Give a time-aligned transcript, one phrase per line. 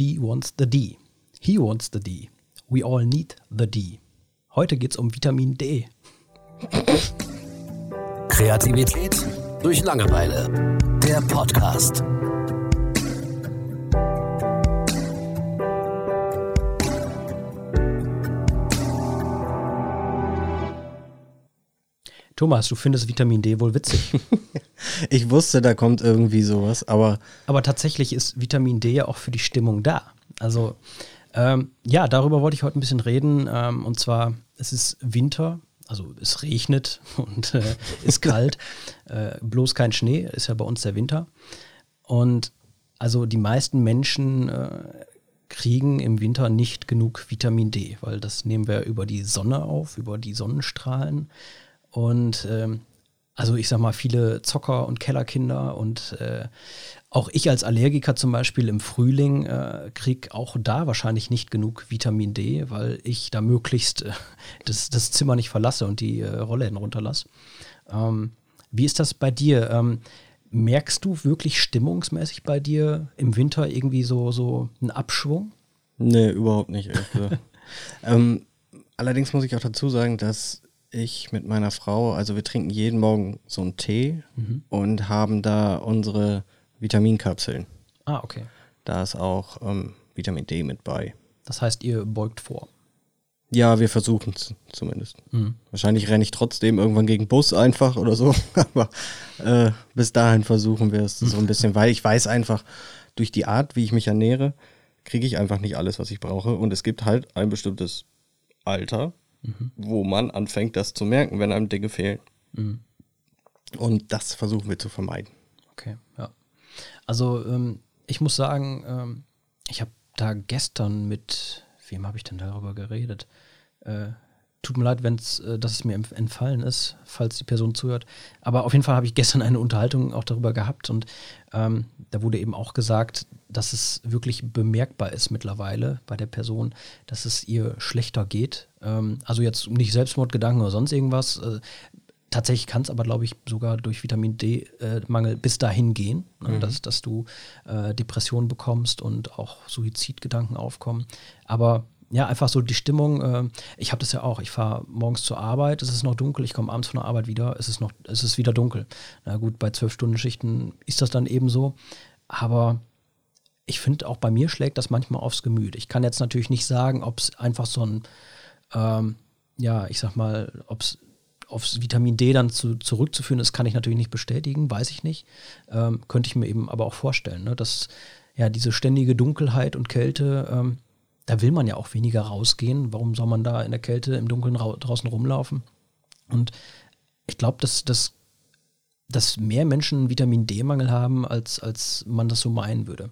[0.00, 0.96] She wants the D.
[1.40, 2.30] He wants the D.
[2.70, 4.00] We all need the D.
[4.56, 5.88] Heute geht es um Vitamin D.
[8.30, 9.26] Kreativität
[9.62, 10.78] durch Langeweile.
[11.06, 12.02] Der Podcast.
[22.40, 24.18] Thomas, du findest Vitamin D wohl witzig.
[25.10, 27.18] ich wusste, da kommt irgendwie sowas, aber.
[27.44, 30.14] Aber tatsächlich ist Vitamin D ja auch für die Stimmung da.
[30.38, 30.76] Also,
[31.34, 33.46] ähm, ja, darüber wollte ich heute ein bisschen reden.
[33.52, 38.56] Ähm, und zwar, es ist Winter, also es regnet und äh, ist kalt.
[39.04, 41.26] äh, bloß kein Schnee, ist ja bei uns der Winter.
[42.04, 42.52] Und
[42.98, 44.84] also die meisten Menschen äh,
[45.50, 49.98] kriegen im Winter nicht genug Vitamin D, weil das nehmen wir über die Sonne auf,
[49.98, 51.28] über die Sonnenstrahlen.
[51.90, 52.80] Und ähm,
[53.34, 56.46] also ich sag mal, viele Zocker und Kellerkinder und äh,
[57.08, 61.86] auch ich als Allergiker zum Beispiel im Frühling äh, kriege auch da wahrscheinlich nicht genug
[61.88, 64.10] Vitamin D, weil ich da möglichst äh,
[64.66, 67.28] das, das Zimmer nicht verlasse und die äh, Rollläden runterlasse.
[67.90, 68.32] Ähm,
[68.70, 69.70] wie ist das bei dir?
[69.70, 70.00] Ähm,
[70.50, 75.52] merkst du wirklich stimmungsmäßig bei dir im Winter irgendwie so, so einen Abschwung?
[75.98, 76.90] Nee, überhaupt nicht.
[78.02, 78.46] ähm,
[78.96, 82.98] allerdings muss ich auch dazu sagen, dass ich mit meiner Frau, also wir trinken jeden
[82.98, 84.62] Morgen so einen Tee mhm.
[84.68, 86.44] und haben da unsere
[86.78, 87.66] Vitaminkapseln.
[88.04, 88.44] Ah, okay.
[88.84, 91.14] Da ist auch ähm, Vitamin D mit bei.
[91.44, 92.68] Das heißt, ihr beugt vor.
[93.52, 95.16] Ja, wir versuchen es zumindest.
[95.32, 95.54] Mhm.
[95.70, 98.34] Wahrscheinlich renne ich trotzdem irgendwann gegen Bus einfach oder so.
[98.54, 98.88] Aber
[99.38, 102.64] äh, bis dahin versuchen wir es so ein bisschen, weil ich weiß einfach,
[103.16, 104.54] durch die Art, wie ich mich ernähre,
[105.04, 106.54] kriege ich einfach nicht alles, was ich brauche.
[106.54, 108.04] Und es gibt halt ein bestimmtes
[108.64, 109.72] Alter, mhm.
[109.76, 112.20] wo man anfängt, das zu merken, wenn einem Dinge fehlen.
[112.52, 112.80] Mhm.
[113.78, 115.32] Und das versuchen wir zu vermeiden.
[115.72, 116.30] Okay, ja.
[117.06, 119.24] Also ähm, ich muss sagen, ähm,
[119.68, 123.26] ich habe da gestern mit, wem habe ich denn darüber geredet?
[123.80, 124.08] Äh,
[124.62, 128.06] tut mir leid, wenn es, äh, dass es mir entfallen ist, falls die Person zuhört.
[128.40, 131.06] Aber auf jeden Fall habe ich gestern eine Unterhaltung auch darüber gehabt und
[131.52, 136.74] ähm, da wurde eben auch gesagt, dass es wirklich bemerkbar ist mittlerweile bei der Person,
[137.06, 138.68] dass es ihr schlechter geht.
[138.82, 141.38] Ähm, also jetzt nicht Selbstmordgedanken oder sonst irgendwas.
[141.38, 141.60] Äh,
[142.30, 146.50] tatsächlich kann es aber, glaube ich, sogar durch Vitamin D-Mangel äh, bis dahin gehen, ne,
[146.50, 146.60] mhm.
[146.60, 147.24] dass, dass du
[147.64, 151.06] äh, Depressionen bekommst und auch Suizidgedanken aufkommen.
[151.44, 153.22] Aber ja, einfach so die Stimmung.
[153.22, 154.40] Äh, ich habe das ja auch.
[154.40, 157.26] Ich fahre morgens zur Arbeit, es ist noch dunkel, ich komme abends von der Arbeit
[157.26, 158.86] wieder, es ist noch, es ist wieder dunkel.
[159.24, 161.74] Na gut, bei zwölf Stunden Schichten ist das dann eben so.
[162.26, 162.80] Aber
[163.66, 165.76] ich finde, auch bei mir schlägt das manchmal aufs Gemüt.
[165.76, 168.02] Ich kann jetzt natürlich nicht sagen, ob es einfach so ein,
[168.74, 169.14] ähm,
[169.56, 170.98] ja, ich sag mal, ob es
[171.46, 175.26] aufs Vitamin D dann zu, zurückzuführen ist, kann ich natürlich nicht bestätigen, weiß ich nicht.
[175.68, 177.88] Ähm, könnte ich mir eben aber auch vorstellen, ne, dass
[178.36, 180.78] ja diese ständige Dunkelheit und Kälte, ähm,
[181.30, 182.92] da will man ja auch weniger rausgehen.
[182.92, 185.62] Warum soll man da in der Kälte im Dunkeln draußen rumlaufen?
[186.28, 186.50] Und
[187.28, 188.14] ich glaube, dass, dass,
[189.08, 193.10] dass mehr Menschen Vitamin D-Mangel haben, als, als man das so meinen würde.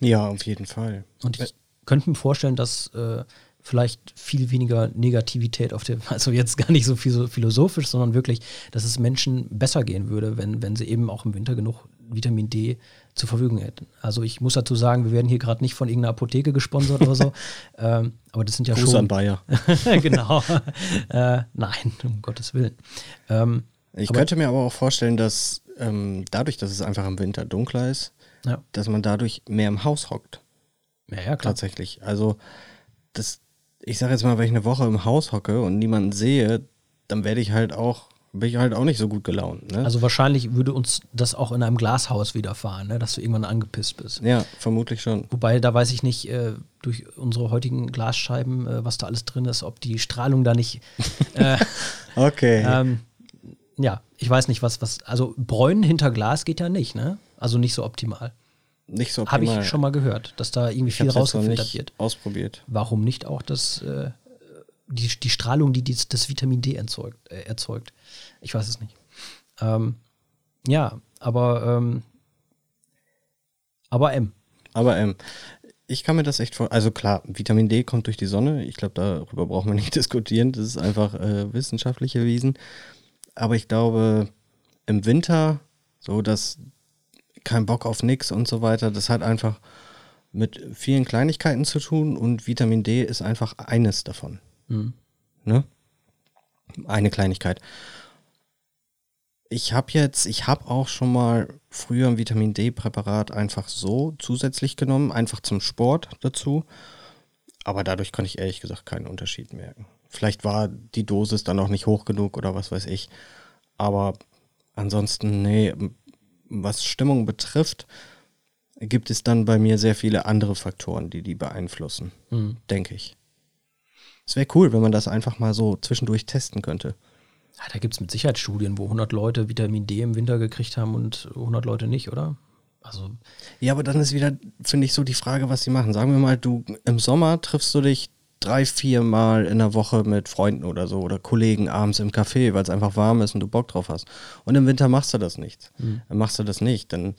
[0.00, 1.04] Ja, auf jeden Fall.
[1.22, 3.24] Und ich könnte mir vorstellen, dass äh,
[3.60, 8.14] vielleicht viel weniger Negativität auf dem, also jetzt gar nicht so viel so philosophisch, sondern
[8.14, 8.40] wirklich,
[8.70, 12.50] dass es Menschen besser gehen würde, wenn, wenn sie eben auch im Winter genug Vitamin
[12.50, 12.78] D
[13.14, 13.86] zur Verfügung hätten.
[14.02, 17.14] Also ich muss dazu sagen, wir werden hier gerade nicht von irgendeiner Apotheke gesponsert oder
[17.14, 17.32] so.
[17.78, 19.00] ähm, aber das sind ja Gruß schon.
[19.00, 19.42] an Bayer.
[20.02, 20.42] genau.
[21.08, 22.76] äh, nein, um Gottes Willen.
[23.28, 23.64] Ähm,
[23.96, 27.90] ich könnte mir aber auch vorstellen, dass ähm, dadurch, dass es einfach im Winter dunkler
[27.90, 28.12] ist,
[28.44, 28.62] ja.
[28.72, 30.40] dass man dadurch mehr im Haus hockt.
[31.10, 31.52] Ja, ja, klar.
[31.52, 32.02] Tatsächlich.
[32.02, 32.36] Also
[33.12, 33.40] das,
[33.80, 36.66] ich sage jetzt mal, wenn ich eine Woche im Haus hocke und niemanden sehe,
[37.08, 39.70] dann werde ich halt auch bin ich halt auch nicht so gut gelaunt.
[39.72, 39.84] Ne?
[39.84, 42.98] Also wahrscheinlich würde uns das auch in einem Glashaus widerfahren, ne?
[42.98, 44.22] dass du irgendwann angepisst bist.
[44.22, 45.26] Ja, vermutlich schon.
[45.30, 49.44] Wobei, da weiß ich nicht, äh, durch unsere heutigen Glasscheiben, äh, was da alles drin
[49.44, 50.80] ist, ob die Strahlung da nicht.
[51.34, 51.58] Äh,
[52.14, 52.64] okay.
[52.64, 53.00] Ähm,
[53.76, 55.02] ja, ich weiß nicht, was, was.
[55.02, 57.18] Also Bräunen hinter Glas geht ja nicht, ne?
[57.36, 58.32] Also nicht so optimal.
[58.86, 59.48] Nicht so optimal.
[59.48, 61.92] Habe ich schon mal gehört, dass da irgendwie ich viel rausgefiltert wird.
[61.98, 62.62] Ausprobiert.
[62.68, 64.10] Warum nicht auch das, äh,
[64.86, 67.92] die, die Strahlung, die dies, das Vitamin D erzeugt, äh, erzeugt?
[68.40, 68.94] Ich weiß es nicht.
[69.60, 69.96] Ähm,
[70.66, 72.02] ja, aber, ähm,
[73.90, 74.32] aber M.
[74.72, 75.14] Aber M.
[75.86, 76.72] Ich kann mir das echt vor.
[76.72, 78.64] Also klar, Vitamin D kommt durch die Sonne.
[78.64, 80.52] Ich glaube, darüber brauchen wir nicht diskutieren.
[80.52, 82.58] Das ist einfach äh, wissenschaftlich erwiesen.
[83.34, 84.28] Aber ich glaube,
[84.86, 85.60] im Winter,
[86.00, 86.58] so dass
[87.44, 89.60] kein Bock auf nix und so weiter, das hat einfach
[90.32, 94.40] mit vielen Kleinigkeiten zu tun und Vitamin D ist einfach eines davon.
[94.68, 94.92] Mhm.
[95.44, 95.64] Ne?
[96.86, 97.60] Eine Kleinigkeit
[99.54, 104.76] ich habe jetzt, ich habe auch schon mal früher ein Vitamin D-Präparat einfach so zusätzlich
[104.76, 106.64] genommen, einfach zum Sport dazu.
[107.64, 109.86] Aber dadurch kann ich ehrlich gesagt keinen Unterschied merken.
[110.08, 113.08] Vielleicht war die Dosis dann auch nicht hoch genug oder was weiß ich.
[113.78, 114.14] Aber
[114.74, 115.72] ansonsten, nee,
[116.48, 117.86] was Stimmung betrifft,
[118.80, 122.56] gibt es dann bei mir sehr viele andere Faktoren, die die beeinflussen, mhm.
[122.68, 123.16] denke ich.
[124.26, 126.94] Es wäre cool, wenn man das einfach mal so zwischendurch testen könnte.
[127.58, 130.76] Ja, da gibt es mit Sicherheit Studien, wo 100 Leute Vitamin D im Winter gekriegt
[130.76, 132.36] haben und 100 Leute nicht, oder?
[132.80, 133.10] Also
[133.60, 135.92] ja, aber dann ist wieder, finde ich, so die Frage, was sie machen.
[135.92, 138.10] Sagen wir mal, du im Sommer triffst du dich
[138.40, 142.52] drei, vier Mal in der Woche mit Freunden oder so oder Kollegen abends im Café,
[142.52, 144.06] weil es einfach warm ist und du Bock drauf hast.
[144.44, 145.72] Und im Winter machst du das nicht.
[145.78, 146.02] Mhm.
[146.08, 146.92] Dann machst du das nicht.
[146.92, 147.14] Dann,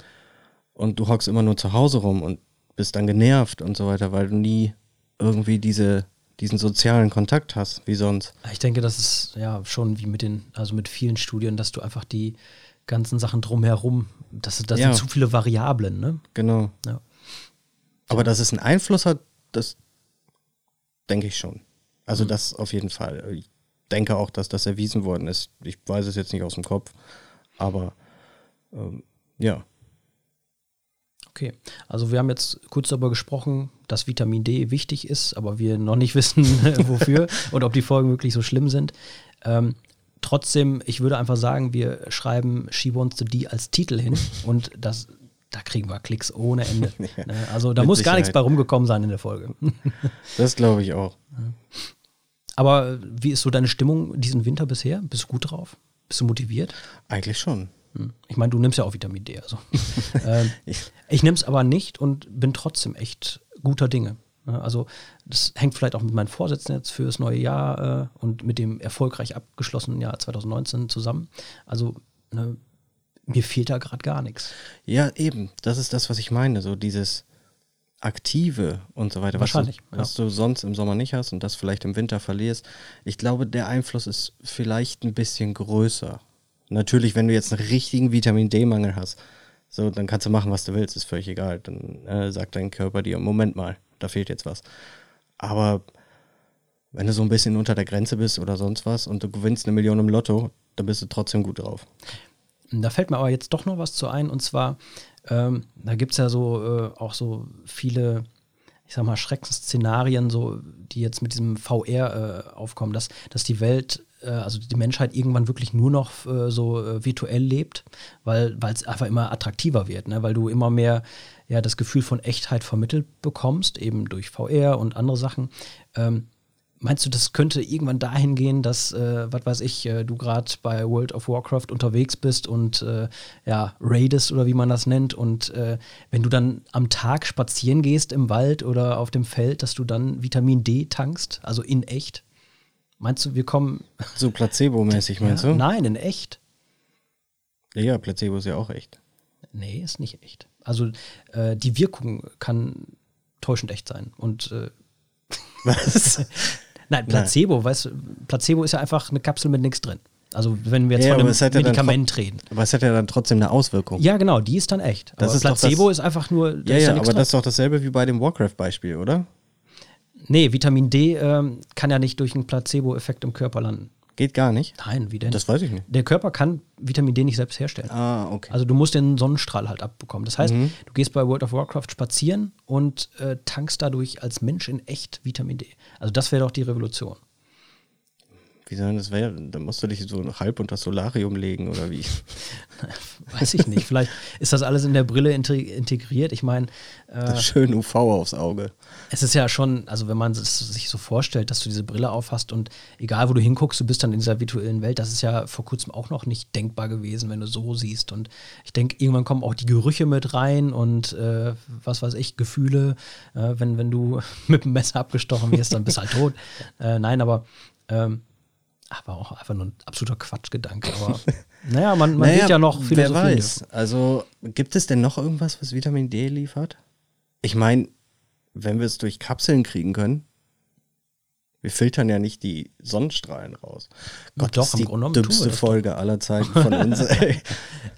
[0.73, 2.39] und du hockst immer nur zu Hause rum und
[2.75, 4.73] bist dann genervt und so weiter, weil du nie
[5.17, 6.05] irgendwie diese
[6.39, 8.33] diesen sozialen Kontakt hast, wie sonst.
[8.51, 11.81] Ich denke, das ist ja schon wie mit den, also mit vielen Studien, dass du
[11.81, 12.35] einfach die
[12.87, 14.93] ganzen Sachen drumherum, das, das ja.
[14.93, 16.19] sind zu viele Variablen, ne?
[16.33, 16.71] Genau.
[16.85, 17.01] Ja.
[18.07, 19.19] Aber dass es einen Einfluss hat,
[19.51, 19.77] das
[21.09, 21.61] denke ich schon.
[22.05, 22.29] Also mhm.
[22.29, 23.33] das auf jeden Fall.
[23.33, 23.49] Ich
[23.91, 25.49] denke auch, dass das erwiesen worden ist.
[25.63, 26.91] Ich weiß es jetzt nicht aus dem Kopf,
[27.57, 27.93] aber
[28.73, 29.03] ähm,
[29.37, 29.65] ja.
[31.29, 31.53] Okay,
[31.87, 35.95] also wir haben jetzt kurz darüber gesprochen, dass Vitamin D wichtig ist, aber wir noch
[35.95, 36.45] nicht wissen,
[36.87, 38.93] wofür und ob die Folgen wirklich so schlimm sind.
[39.43, 39.75] Ähm,
[40.21, 44.71] trotzdem, ich würde einfach sagen, wir schreiben She Wants to D als Titel hin und
[44.77, 45.07] das,
[45.51, 46.91] da kriegen wir Klicks ohne Ende.
[47.17, 47.35] ja, ne?
[47.53, 48.13] also da muss Sicherheit.
[48.13, 49.53] gar nichts bei rumgekommen sein in der Folge.
[50.37, 51.17] das glaube ich auch.
[52.55, 55.01] Aber wie ist so deine Stimmung diesen Winter bisher?
[55.03, 55.77] Bist du gut drauf?
[56.07, 56.73] Bist du motiviert?
[57.07, 57.69] Eigentlich schon.
[57.95, 58.13] Hm.
[58.27, 59.39] Ich meine, du nimmst ja auch Vitamin D.
[59.39, 59.57] Also.
[60.25, 60.51] ähm,
[61.09, 64.15] ich nehme es aber nicht und bin trotzdem echt guter Dinge.
[64.45, 64.85] Also
[65.25, 68.59] das hängt vielleicht auch mit meinen Vorsätzen jetzt für das neue Jahr äh, und mit
[68.59, 71.29] dem erfolgreich abgeschlossenen Jahr 2019 zusammen.
[71.65, 71.95] Also
[72.31, 72.55] ne,
[73.25, 74.51] mir fehlt da gerade gar nichts.
[74.85, 75.49] Ja, eben.
[75.63, 76.61] Das ist das, was ich meine.
[76.61, 77.25] So dieses
[78.01, 79.39] Aktive und so weiter.
[79.39, 79.79] Wahrscheinlich.
[79.89, 82.67] Was du, was du sonst im Sommer nicht hast und das vielleicht im Winter verlierst.
[83.03, 86.19] Ich glaube, der Einfluss ist vielleicht ein bisschen größer.
[86.69, 89.19] Natürlich, wenn du jetzt einen richtigen Vitamin D-Mangel hast,
[89.75, 91.59] so, dann kannst du machen, was du willst, ist völlig egal.
[91.59, 94.63] Dann äh, sagt dein Körper dir, Moment mal, da fehlt jetzt was.
[95.37, 95.81] Aber
[96.93, 99.65] wenn du so ein bisschen unter der Grenze bist oder sonst was und du gewinnst
[99.65, 101.85] eine Million im Lotto, dann bist du trotzdem gut drauf.
[102.71, 104.77] Da fällt mir aber jetzt doch noch was zu ein und zwar,
[105.27, 108.23] ähm, da gibt es ja so äh, auch so viele,
[108.87, 113.59] ich sag mal, Schreckensszenarien, so, die jetzt mit diesem VR äh, aufkommen, dass, dass die
[113.59, 117.83] Welt also die Menschheit irgendwann wirklich nur noch äh, so äh, virtuell lebt,
[118.23, 120.23] weil es einfach immer attraktiver wird, ne?
[120.23, 121.03] weil du immer mehr
[121.47, 125.49] ja, das Gefühl von Echtheit vermittelt bekommst, eben durch VR und andere Sachen.
[125.95, 126.27] Ähm,
[126.79, 130.51] meinst du, das könnte irgendwann dahin gehen, dass, äh, was weiß ich, äh, du gerade
[130.61, 133.09] bei World of Warcraft unterwegs bist und äh,
[133.45, 135.77] ja, raidest oder wie man das nennt und äh,
[136.11, 139.83] wenn du dann am Tag spazieren gehst im Wald oder auf dem Feld, dass du
[139.83, 142.24] dann Vitamin D tankst, also in echt?
[142.97, 143.83] Meinst du, wir kommen.
[144.15, 145.55] So placebo-mäßig, meinst ja, du?
[145.55, 146.39] Nein, in echt.
[147.75, 148.99] Ja, Placebo ist ja auch echt.
[149.51, 150.47] Nee, ist nicht echt.
[150.63, 150.89] Also
[151.33, 152.87] äh, die Wirkung kann
[153.41, 154.11] täuschend echt sein.
[154.17, 154.69] Und äh,
[155.63, 156.25] was?
[156.89, 157.63] Nein, Placebo, Nein.
[157.65, 157.89] weißt du,
[158.27, 159.99] Placebo ist ja einfach eine Kapsel mit nichts drin.
[160.33, 162.39] Also wenn wir jetzt ja, von einem Medikament reden.
[162.49, 164.01] Aber es hat ja dann trotzdem eine Auswirkung.
[164.01, 165.13] Ja, genau, die ist dann echt.
[165.17, 166.61] Das aber ist Placebo das, ist einfach nur.
[166.67, 167.15] Ja, ja, aber drin.
[167.15, 169.25] das ist doch dasselbe wie bei dem Warcraft-Beispiel, oder?
[170.27, 173.91] Nee, Vitamin D ähm, kann ja nicht durch einen Placebo-Effekt im Körper landen.
[174.15, 174.75] Geht gar nicht?
[174.85, 175.31] Nein, wie denn?
[175.31, 175.83] Das weiß ich nicht.
[175.87, 177.89] Der Körper kann Vitamin D nicht selbst herstellen.
[177.91, 178.49] Ah, okay.
[178.51, 180.23] Also du musst den Sonnenstrahl halt abbekommen.
[180.23, 180.71] Das heißt, mhm.
[180.85, 185.19] du gehst bei World of Warcraft spazieren und äh, tankst dadurch als Mensch in echt
[185.23, 185.67] Vitamin D.
[185.99, 187.17] Also das wäre doch die Revolution.
[188.67, 189.51] Wie soll das werden?
[189.51, 192.03] Da musst du dich so halb unter Solarium legen oder wie?
[193.39, 193.85] Weiß ich nicht.
[193.85, 196.31] Vielleicht ist das alles in der Brille integriert.
[196.31, 196.65] Ich meine.
[197.05, 198.71] Äh, schön UV aufs Auge.
[199.11, 202.09] Es ist ja schon, also wenn man es sich so vorstellt, dass du diese Brille
[202.09, 205.21] aufhast und egal wo du hinguckst, du bist dann in dieser virtuellen Welt, das ist
[205.21, 208.11] ja vor kurzem auch noch nicht denkbar gewesen, wenn du so siehst.
[208.11, 208.29] Und
[208.63, 211.53] ich denke, irgendwann kommen auch die Gerüche mit rein und äh,
[211.83, 212.95] was weiß ich, Gefühle.
[213.35, 216.33] Äh, wenn, wenn du mit dem Messer abgestochen wirst, dann bist du halt tot.
[216.79, 217.45] Äh, nein, aber.
[217.87, 218.21] Ähm,
[219.03, 220.93] aber auch einfach nur ein absoluter Quatschgedanke.
[220.95, 221.19] Aber
[221.69, 223.13] naja, man, man naja, wird ja noch Philosophie.
[223.13, 223.63] Wer weiß.
[223.71, 226.77] Also gibt es denn noch irgendwas, was Vitamin D liefert?
[227.41, 227.89] Ich meine,
[228.53, 230.25] wenn wir es durch Kapseln kriegen können,
[231.61, 233.89] wir filtern ja nicht die Sonnenstrahlen raus.
[234.37, 236.99] Gott, Doch, das ist die Grunde dümmste Folge aller Zeiten von uns.
[237.01, 237.41] Ey.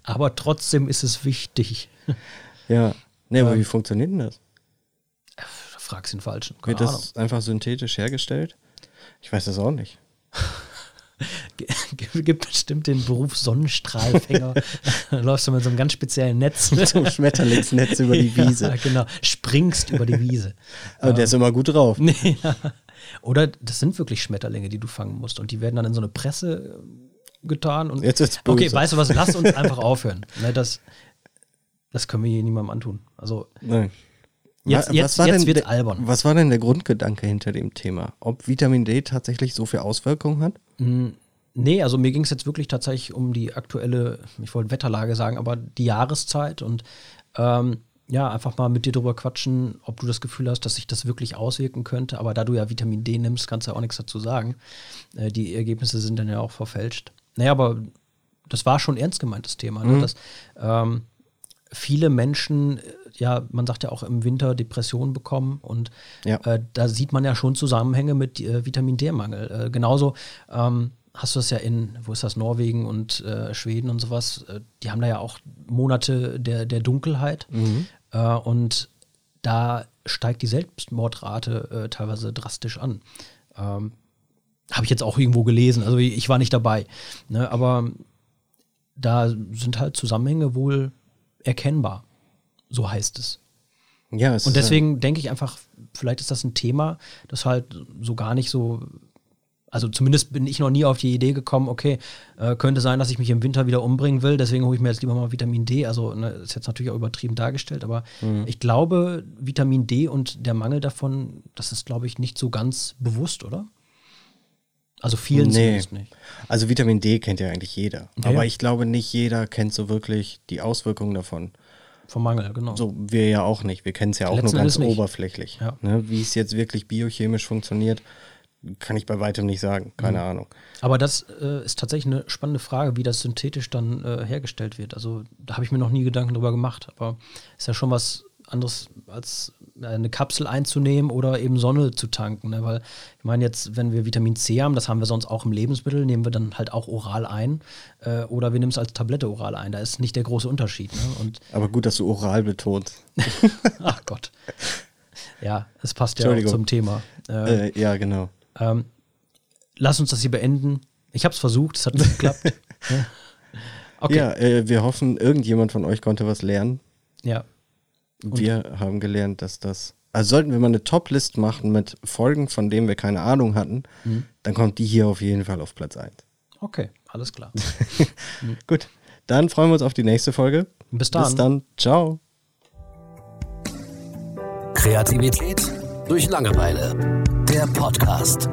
[0.04, 1.90] aber trotzdem ist es wichtig.
[2.70, 2.96] Ja.
[3.28, 4.40] Nee, aber ähm, wie funktioniert denn das?
[5.36, 5.44] Da
[5.80, 6.56] fragst den Falschen.
[6.62, 7.24] Keine Wird das Ahnung.
[7.24, 8.56] einfach synthetisch hergestellt?
[9.22, 10.00] Ich weiß das auch nicht.
[12.24, 14.54] gibt bestimmt den Beruf Sonnenstrahlfänger.
[15.12, 16.72] da läufst du mit so einem ganz speziellen Netz.
[16.72, 18.68] Mit so einem Schmetterlingsnetz über die Wiese.
[18.68, 19.06] Ja, genau.
[19.22, 20.54] Springst über die Wiese.
[21.00, 21.98] Aber der ist immer gut drauf.
[22.00, 22.56] Nee, ja.
[23.22, 25.40] Oder das sind wirklich Schmetterlinge, die du fangen musst.
[25.40, 26.80] Und die werden dann in so eine Presse
[27.44, 27.92] äh, getan.
[27.92, 28.40] Und Jetzt böse.
[28.46, 29.14] Okay, weißt du was?
[29.14, 30.26] Lass uns einfach aufhören.
[30.42, 30.82] Ne, das,
[31.92, 33.00] das können wir hier niemandem antun.
[33.16, 33.92] Also Nein.
[34.66, 36.00] Jetzt- jetzt- jetzt der- albern.
[36.02, 38.14] Was war denn der Grundgedanke hinter dem Thema?
[38.20, 40.54] Ob Vitamin D tatsächlich so viel Auswirkungen hat?
[41.60, 45.40] Nee, also mir ging es jetzt wirklich tatsächlich um die aktuelle, ich wollte Wetterlage sagen,
[45.40, 46.84] aber die Jahreszeit und
[47.36, 50.86] ähm, ja, einfach mal mit dir drüber quatschen, ob du das Gefühl hast, dass sich
[50.86, 52.20] das wirklich auswirken könnte.
[52.20, 54.56] Aber da du ja Vitamin D nimmst, kannst du ja auch nichts dazu sagen.
[55.16, 57.12] Äh, die Ergebnisse sind dann ja auch verfälscht.
[57.36, 57.82] Naja, aber
[58.48, 60.00] das war schon ernst gemeintes Thema, ne?
[60.00, 60.14] dass
[60.58, 61.02] ähm,
[61.72, 62.82] viele Menschen, äh,
[63.16, 65.90] ja, man sagt ja auch im Winter Depressionen bekommen und
[66.24, 66.38] Ja.
[66.46, 69.66] äh, da sieht man ja schon Zusammenhänge mit äh, Vitamin D-Mangel.
[69.66, 70.14] Äh, genauso
[70.50, 74.44] ähm, hast du das ja in, wo ist das, Norwegen und äh, Schweden und sowas,
[74.48, 77.48] äh, die haben da ja auch Monate der, der Dunkelheit
[78.12, 78.90] äh, und
[79.42, 83.02] da steigt die Selbstmordrate äh, teilweise drastisch an.
[83.58, 83.94] Ähm,
[84.72, 86.86] Habe ich jetzt auch irgendwo gelesen, also ich ich war nicht dabei.
[87.30, 87.90] Ne, aber
[88.96, 90.92] da sind halt Zusammenhänge wohl
[91.44, 92.04] erkennbar.
[92.70, 93.40] So heißt es.
[94.12, 95.58] Ja, es Und ja- deswegen denke ich einfach,
[95.94, 96.98] vielleicht ist das ein Thema,
[97.28, 98.82] das halt so gar nicht so.
[99.70, 101.98] Also zumindest bin ich noch nie auf die Idee gekommen, okay,
[102.38, 104.90] äh, könnte sein, dass ich mich im Winter wieder umbringen will, deswegen hole ich mir
[104.90, 105.86] jetzt lieber mal Vitamin D.
[105.86, 108.46] Also ne, ist jetzt natürlich auch übertrieben dargestellt, aber Mhm.
[108.48, 112.96] ich glaube, Vitamin D und der Mangel davon, das ist, glaube ich, nicht so ganz
[113.00, 113.66] bewusst, oder?
[115.02, 115.76] Also vielen Nee.
[115.92, 116.16] nicht.
[116.48, 118.10] Also Vitamin D kennt ja eigentlich jeder.
[118.18, 118.44] Ja, aber ja.
[118.44, 121.52] ich glaube, nicht jeder kennt so wirklich die Auswirkungen davon.
[122.08, 122.76] Vom Mangel, genau.
[122.76, 123.84] So wir ja auch nicht.
[123.86, 125.60] Wir kennen es ja auch Letzten nur ganz oberflächlich.
[125.60, 125.78] Ja.
[125.82, 126.10] Ne?
[126.10, 128.02] Wie es jetzt wirklich biochemisch funktioniert,
[128.80, 129.94] kann ich bei weitem nicht sagen.
[129.98, 130.24] Keine Mhm.
[130.24, 130.48] Ahnung.
[130.82, 134.94] Aber das äh, ist tatsächlich eine spannende Frage, wie das synthetisch dann äh, hergestellt wird.
[134.94, 136.88] Also da habe ich mir noch nie Gedanken drüber gemacht.
[136.96, 137.18] Aber
[137.58, 142.50] ist ja schon was anderes, als äh, eine Kapsel einzunehmen oder eben Sonne zu tanken.
[142.50, 142.64] Ne?
[142.64, 142.82] Weil
[143.18, 146.06] ich meine jetzt, wenn wir Vitamin C haben, das haben wir sonst auch im Lebensmittel,
[146.06, 147.62] nehmen wir dann halt auch oral ein.
[148.00, 149.72] Äh, oder wir nehmen es als Tablette oral ein.
[149.72, 150.94] Da ist nicht der große Unterschied.
[150.94, 151.02] Ne?
[151.20, 153.04] Und Aber gut, dass du oral betonst.
[153.84, 154.32] ach Gott.
[155.42, 157.02] Ja, es passt ja zum Thema.
[157.30, 158.30] Äh, Äh, ja, genau.
[158.60, 158.86] Ähm,
[159.78, 160.82] lass uns das hier beenden.
[161.12, 162.42] Ich habe es versucht, es hat nicht geklappt.
[162.90, 163.06] Ja.
[164.00, 164.16] Okay.
[164.18, 166.80] Ja, äh, wir hoffen, irgendjemand von euch konnte was lernen.
[167.24, 167.44] Ja.
[168.24, 169.96] Wir haben gelernt, dass das.
[170.14, 173.84] Also sollten wir mal eine Top-List machen mit Folgen, von denen wir keine Ahnung hatten,
[174.04, 174.26] Mhm.
[174.44, 176.14] dann kommt die hier auf jeden Fall auf Platz 1.
[176.60, 177.52] Okay, alles klar.
[178.68, 178.88] Gut,
[179.26, 180.68] dann freuen wir uns auf die nächste Folge.
[180.92, 181.24] Bis dann.
[181.24, 181.64] Bis dann.
[181.78, 182.20] Ciao.
[184.76, 185.62] Kreativität
[186.08, 187.24] durch Langeweile.
[187.58, 188.50] Der Podcast.